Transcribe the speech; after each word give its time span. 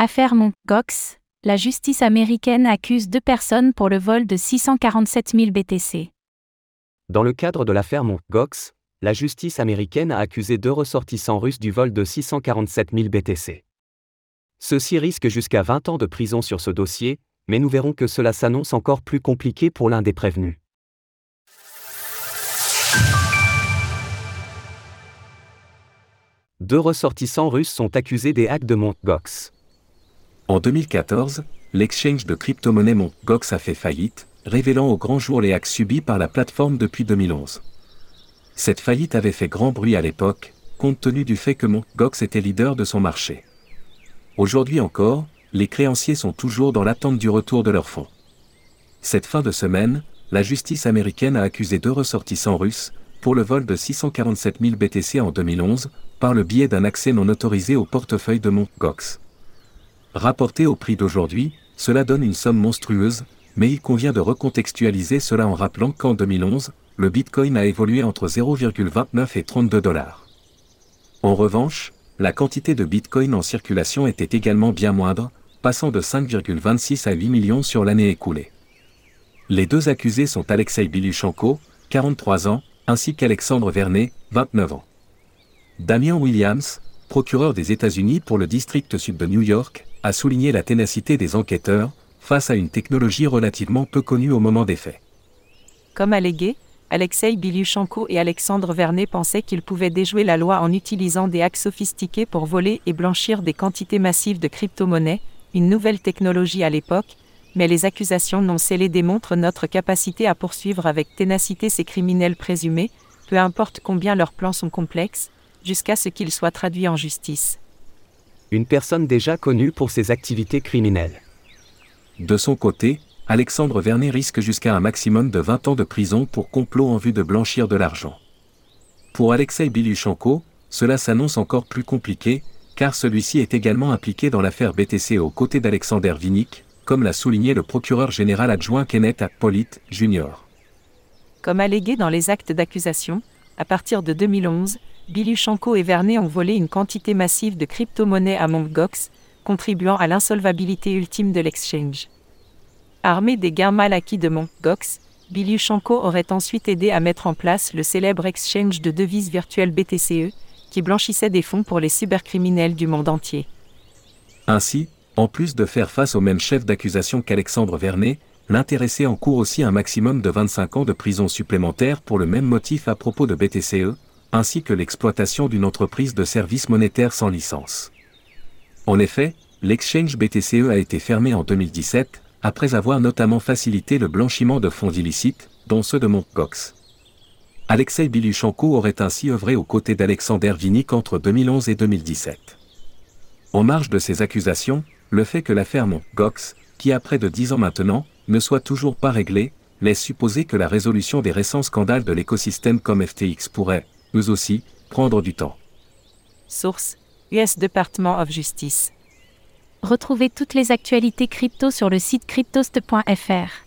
Affaire. 0.00 0.32
Gox, 0.68 1.18
la 1.42 1.56
justice 1.56 2.02
américaine 2.02 2.66
accuse 2.66 3.08
deux 3.08 3.20
personnes 3.20 3.74
pour 3.74 3.88
le 3.88 3.98
vol 3.98 4.28
de 4.28 4.36
647 4.36 5.32
000 5.34 5.50
BTC. 5.50 6.12
Dans 7.08 7.24
le 7.24 7.32
cadre 7.32 7.64
de 7.64 7.72
l'affaire. 7.72 8.04
Gox, 8.30 8.74
la 9.02 9.12
justice 9.12 9.58
américaine 9.58 10.12
a 10.12 10.18
accusé 10.18 10.56
deux 10.56 10.70
ressortissants 10.70 11.40
russes 11.40 11.58
du 11.58 11.72
vol 11.72 11.92
de 11.92 12.04
647 12.04 12.90
000 12.92 13.08
BTC. 13.08 13.64
Ceux-ci 14.60 15.00
risquent 15.00 15.26
jusqu'à 15.26 15.62
20 15.62 15.88
ans 15.88 15.98
de 15.98 16.06
prison 16.06 16.42
sur 16.42 16.60
ce 16.60 16.70
dossier, 16.70 17.18
mais 17.48 17.58
nous 17.58 17.68
verrons 17.68 17.92
que 17.92 18.06
cela 18.06 18.32
s'annonce 18.32 18.74
encore 18.74 19.02
plus 19.02 19.20
compliqué 19.20 19.68
pour 19.68 19.90
l'un 19.90 20.02
des 20.02 20.12
prévenus. 20.12 20.58
Deux 26.60 26.78
ressortissants 26.78 27.48
russes 27.48 27.72
sont 27.72 27.96
accusés 27.96 28.32
des 28.32 28.46
hacks 28.46 28.64
de. 28.64 28.76
Gox. 29.04 29.50
En 30.50 30.60
2014, 30.60 31.44
l'exchange 31.74 32.24
de 32.24 32.34
crypto-monnaie 32.34 32.94
Mt. 32.94 33.12
Gox 33.26 33.52
a 33.52 33.58
fait 33.58 33.74
faillite, 33.74 34.28
révélant 34.46 34.86
au 34.86 34.96
grand 34.96 35.18
jour 35.18 35.42
les 35.42 35.52
hacks 35.52 35.66
subis 35.66 36.00
par 36.00 36.16
la 36.16 36.26
plateforme 36.26 36.78
depuis 36.78 37.04
2011. 37.04 37.60
Cette 38.54 38.80
faillite 38.80 39.14
avait 39.14 39.32
fait 39.32 39.48
grand 39.48 39.72
bruit 39.72 39.94
à 39.94 40.00
l'époque, 40.00 40.54
compte 40.78 41.02
tenu 41.02 41.26
du 41.26 41.36
fait 41.36 41.54
que 41.54 41.66
Mt. 41.66 41.84
Gox 41.96 42.22
était 42.22 42.40
leader 42.40 42.76
de 42.76 42.84
son 42.84 42.98
marché. 42.98 43.44
Aujourd'hui 44.38 44.80
encore, 44.80 45.26
les 45.52 45.68
créanciers 45.68 46.14
sont 46.14 46.32
toujours 46.32 46.72
dans 46.72 46.82
l'attente 46.82 47.18
du 47.18 47.28
retour 47.28 47.62
de 47.62 47.70
leurs 47.70 47.90
fonds. 47.90 48.08
Cette 49.02 49.26
fin 49.26 49.42
de 49.42 49.50
semaine, 49.50 50.02
la 50.30 50.42
justice 50.42 50.86
américaine 50.86 51.36
a 51.36 51.42
accusé 51.42 51.78
deux 51.78 51.92
ressortissants 51.92 52.56
russes, 52.56 52.94
pour 53.20 53.34
le 53.34 53.42
vol 53.42 53.66
de 53.66 53.76
647 53.76 54.56
000 54.62 54.76
BTC 54.76 55.20
en 55.20 55.30
2011, 55.30 55.90
par 56.20 56.32
le 56.32 56.42
biais 56.42 56.68
d'un 56.68 56.84
accès 56.84 57.12
non 57.12 57.28
autorisé 57.28 57.76
au 57.76 57.84
portefeuille 57.84 58.40
de 58.40 58.48
Mt. 58.48 58.70
Rapporté 60.18 60.66
au 60.66 60.74
prix 60.74 60.96
d'aujourd'hui, 60.96 61.52
cela 61.76 62.02
donne 62.02 62.24
une 62.24 62.34
somme 62.34 62.56
monstrueuse, 62.56 63.22
mais 63.54 63.70
il 63.70 63.80
convient 63.80 64.12
de 64.12 64.18
recontextualiser 64.18 65.20
cela 65.20 65.46
en 65.46 65.54
rappelant 65.54 65.92
qu'en 65.92 66.14
2011, 66.14 66.72
le 66.96 67.08
Bitcoin 67.08 67.56
a 67.56 67.64
évolué 67.64 68.02
entre 68.02 68.26
0,29 68.26 69.38
et 69.38 69.44
32 69.44 69.80
dollars. 69.80 70.26
En 71.22 71.36
revanche, 71.36 71.92
la 72.18 72.32
quantité 72.32 72.74
de 72.74 72.84
Bitcoin 72.84 73.32
en 73.32 73.42
circulation 73.42 74.08
était 74.08 74.36
également 74.36 74.72
bien 74.72 74.90
moindre, 74.90 75.30
passant 75.62 75.92
de 75.92 76.00
5,26 76.00 77.08
à 77.08 77.12
8 77.12 77.28
millions 77.28 77.62
sur 77.62 77.84
l'année 77.84 78.08
écoulée. 78.08 78.50
Les 79.48 79.66
deux 79.66 79.88
accusés 79.88 80.26
sont 80.26 80.50
Alexei 80.50 80.88
Bilushenko, 80.88 81.60
43 81.90 82.48
ans, 82.48 82.64
ainsi 82.88 83.14
qu'Alexandre 83.14 83.70
Vernet, 83.70 84.10
29 84.32 84.72
ans. 84.72 84.84
Damien 85.78 86.14
Williams, 86.14 86.80
procureur 87.08 87.54
des 87.54 87.70
États-Unis 87.70 88.18
pour 88.18 88.36
le 88.36 88.48
district 88.48 88.98
sud 88.98 89.16
de 89.16 89.26
New 89.26 89.42
York, 89.42 89.84
a 90.02 90.12
souligné 90.12 90.52
la 90.52 90.62
ténacité 90.62 91.16
des 91.16 91.36
enquêteurs, 91.36 91.90
face 92.20 92.50
à 92.50 92.54
une 92.54 92.68
technologie 92.68 93.26
relativement 93.26 93.84
peu 93.84 94.02
connue 94.02 94.32
au 94.32 94.40
moment 94.40 94.64
des 94.64 94.76
faits. 94.76 95.00
Comme 95.94 96.12
allégué, 96.12 96.56
Alexei 96.90 97.36
Bilushenko 97.36 98.06
et 98.08 98.18
Alexandre 98.18 98.72
Vernet 98.72 99.06
pensaient 99.06 99.42
qu'ils 99.42 99.62
pouvaient 99.62 99.90
déjouer 99.90 100.24
la 100.24 100.36
loi 100.36 100.60
en 100.60 100.72
utilisant 100.72 101.28
des 101.28 101.42
hacks 101.42 101.56
sophistiqués 101.56 102.24
pour 102.24 102.46
voler 102.46 102.80
et 102.86 102.92
blanchir 102.92 103.42
des 103.42 103.52
quantités 103.52 103.98
massives 103.98 104.38
de 104.38 104.48
crypto-monnaies, 104.48 105.20
une 105.54 105.68
nouvelle 105.68 106.00
technologie 106.00 106.64
à 106.64 106.70
l'époque, 106.70 107.16
mais 107.54 107.68
les 107.68 107.84
accusations 107.84 108.40
non 108.40 108.58
scellées 108.58 108.88
démontrent 108.88 109.36
notre 109.36 109.66
capacité 109.66 110.26
à 110.26 110.34
poursuivre 110.34 110.86
avec 110.86 111.08
ténacité 111.16 111.68
ces 111.68 111.84
criminels 111.84 112.36
présumés, 112.36 112.90
peu 113.28 113.38
importe 113.38 113.80
combien 113.82 114.14
leurs 114.14 114.32
plans 114.32 114.52
sont 114.52 114.70
complexes, 114.70 115.30
jusqu'à 115.64 115.96
ce 115.96 116.08
qu'ils 116.08 116.32
soient 116.32 116.50
traduits 116.50 116.88
en 116.88 116.96
justice. 116.96 117.58
Une 118.50 118.66
personne 118.66 119.06
déjà 119.06 119.36
connue 119.36 119.72
pour 119.72 119.90
ses 119.90 120.10
activités 120.10 120.60
criminelles. 120.60 121.20
De 122.18 122.36
son 122.36 122.56
côté, 122.56 123.00
Alexandre 123.26 123.82
Vernet 123.82 124.10
risque 124.10 124.40
jusqu'à 124.40 124.74
un 124.74 124.80
maximum 124.80 125.30
de 125.30 125.38
20 125.38 125.68
ans 125.68 125.74
de 125.74 125.84
prison 125.84 126.24
pour 126.24 126.50
complot 126.50 126.88
en 126.88 126.96
vue 126.96 127.12
de 127.12 127.22
blanchir 127.22 127.68
de 127.68 127.76
l'argent. 127.76 128.16
Pour 129.12 129.34
Alexei 129.34 129.68
Bilushenko, 129.68 130.42
cela 130.70 130.96
s'annonce 130.96 131.36
encore 131.36 131.66
plus 131.66 131.84
compliqué, 131.84 132.42
car 132.74 132.94
celui-ci 132.94 133.40
est 133.40 133.52
également 133.52 133.92
impliqué 133.92 134.30
dans 134.30 134.40
l'affaire 134.40 134.72
BTC 134.72 135.18
aux 135.18 135.30
côtés 135.30 135.60
d'Alexander 135.60 136.14
Vinnik, 136.18 136.64
comme 136.86 137.02
l'a 137.02 137.12
souligné 137.12 137.52
le 137.52 137.62
procureur 137.62 138.10
général 138.10 138.50
adjoint 138.50 138.86
Kenneth 138.86 139.22
Polite, 139.38 139.82
Jr. 139.90 140.46
Comme 141.42 141.60
allégué 141.60 141.96
dans 141.96 142.08
les 142.08 142.30
actes 142.30 142.52
d'accusation, 142.52 143.20
à 143.58 143.66
partir 143.66 144.02
de 144.02 144.14
2011, 144.14 144.78
Bilushenko 145.08 145.74
et 145.74 145.82
Vernet 145.82 146.18
ont 146.18 146.26
volé 146.26 146.54
une 146.54 146.68
quantité 146.68 147.14
massive 147.14 147.56
de 147.56 147.64
crypto-monnaies 147.64 148.36
à 148.36 148.46
Mt. 148.46 149.10
Contribuant 149.42 149.96
à 149.96 150.06
l'insolvabilité 150.06 150.92
ultime 150.92 151.32
de 151.32 151.40
l'exchange. 151.40 152.08
Armé 153.02 153.38
des 153.38 153.50
gains 153.50 153.70
mal 153.70 153.94
acquis 153.94 154.18
de 154.18 154.28
Mt. 154.28 154.50
Gox, 154.62 155.00
aurait 155.88 156.30
ensuite 156.32 156.68
aidé 156.68 156.90
à 156.90 157.00
mettre 157.00 157.26
en 157.26 157.32
place 157.32 157.72
le 157.72 157.82
célèbre 157.82 158.26
exchange 158.26 158.82
de 158.82 158.90
devises 158.90 159.30
virtuelles 159.30 159.70
BTCE, 159.70 160.34
qui 160.70 160.82
blanchissait 160.82 161.30
des 161.30 161.42
fonds 161.42 161.62
pour 161.62 161.80
les 161.80 161.88
cybercriminels 161.88 162.74
du 162.74 162.86
monde 162.86 163.08
entier. 163.08 163.46
Ainsi, 164.46 164.88
en 165.16 165.28
plus 165.28 165.54
de 165.54 165.64
faire 165.64 165.90
face 165.90 166.14
au 166.14 166.20
même 166.20 166.40
chef 166.40 166.66
d'accusation 166.66 167.22
qu'Alexandre 167.22 167.78
Vernet, 167.78 168.18
l'intéressé 168.50 169.06
encourt 169.06 169.38
aussi 169.38 169.62
un 169.62 169.70
maximum 169.70 170.20
de 170.20 170.30
25 170.30 170.76
ans 170.76 170.84
de 170.84 170.92
prison 170.92 171.28
supplémentaire 171.28 172.02
pour 172.02 172.18
le 172.18 172.26
même 172.26 172.44
motif 172.44 172.88
à 172.88 172.94
propos 172.94 173.26
de 173.26 173.34
BTCE, 173.34 173.96
ainsi 174.32 174.62
que 174.62 174.74
l'exploitation 174.74 175.48
d'une 175.48 175.64
entreprise 175.64 176.14
de 176.14 176.24
services 176.24 176.68
monétaires 176.68 177.12
sans 177.12 177.28
licence. 177.28 177.92
En 178.86 178.98
effet, 178.98 179.34
l'exchange 179.62 180.16
BTCE 180.16 180.68
a 180.70 180.76
été 180.76 180.98
fermé 180.98 181.34
en 181.34 181.44
2017, 181.44 182.22
après 182.42 182.74
avoir 182.74 183.00
notamment 183.00 183.40
facilité 183.40 183.98
le 183.98 184.08
blanchiment 184.08 184.60
de 184.60 184.68
fonds 184.68 184.90
illicites, 184.90 185.48
dont 185.66 185.82
ceux 185.82 185.98
de 185.98 186.06
Mt. 186.06 186.26
Gox. 186.34 186.74
Alexei 187.68 188.08
Bilushenko 188.08 188.76
aurait 188.76 189.02
ainsi 189.02 189.30
œuvré 189.30 189.56
aux 189.56 189.64
côtés 189.64 189.94
d'Alexander 189.94 190.52
Vinnik 190.58 190.92
entre 190.92 191.18
2011 191.18 191.68
et 191.68 191.74
2017. 191.74 192.38
En 193.52 193.62
marge 193.62 193.90
de 193.90 193.98
ces 193.98 194.22
accusations, 194.22 194.84
le 195.10 195.24
fait 195.24 195.42
que 195.42 195.52
l'affaire 195.52 195.86
Mt. 195.86 196.02
Gox, 196.14 196.54
qui 196.78 196.92
a 196.92 197.00
près 197.00 197.18
de 197.18 197.28
10 197.28 197.52
ans 197.52 197.58
maintenant, 197.58 198.06
ne 198.28 198.40
soit 198.40 198.60
toujours 198.60 198.96
pas 198.96 199.10
réglée, 199.10 199.52
laisse 199.80 200.00
supposer 200.00 200.44
que 200.44 200.56
la 200.56 200.68
résolution 200.68 201.20
des 201.20 201.32
récents 201.32 201.62
scandales 201.62 202.04
de 202.04 202.12
l'écosystème 202.12 202.80
comme 202.80 203.06
FTX 203.06 203.48
pourrait, 203.52 203.86
eux 204.14 204.30
aussi, 204.30 204.62
prendre 204.90 205.22
du 205.22 205.34
temps. 205.34 205.56
Source 206.46 206.96
US 207.30 207.58
Department 207.58 208.18
of 208.20 208.30
Justice. 208.30 208.92
Retrouvez 209.82 210.30
toutes 210.30 210.54
les 210.54 210.72
actualités 210.72 211.28
crypto 211.28 211.70
sur 211.70 211.90
le 211.90 211.98
site 211.98 212.26
cryptost.fr. 212.26 213.64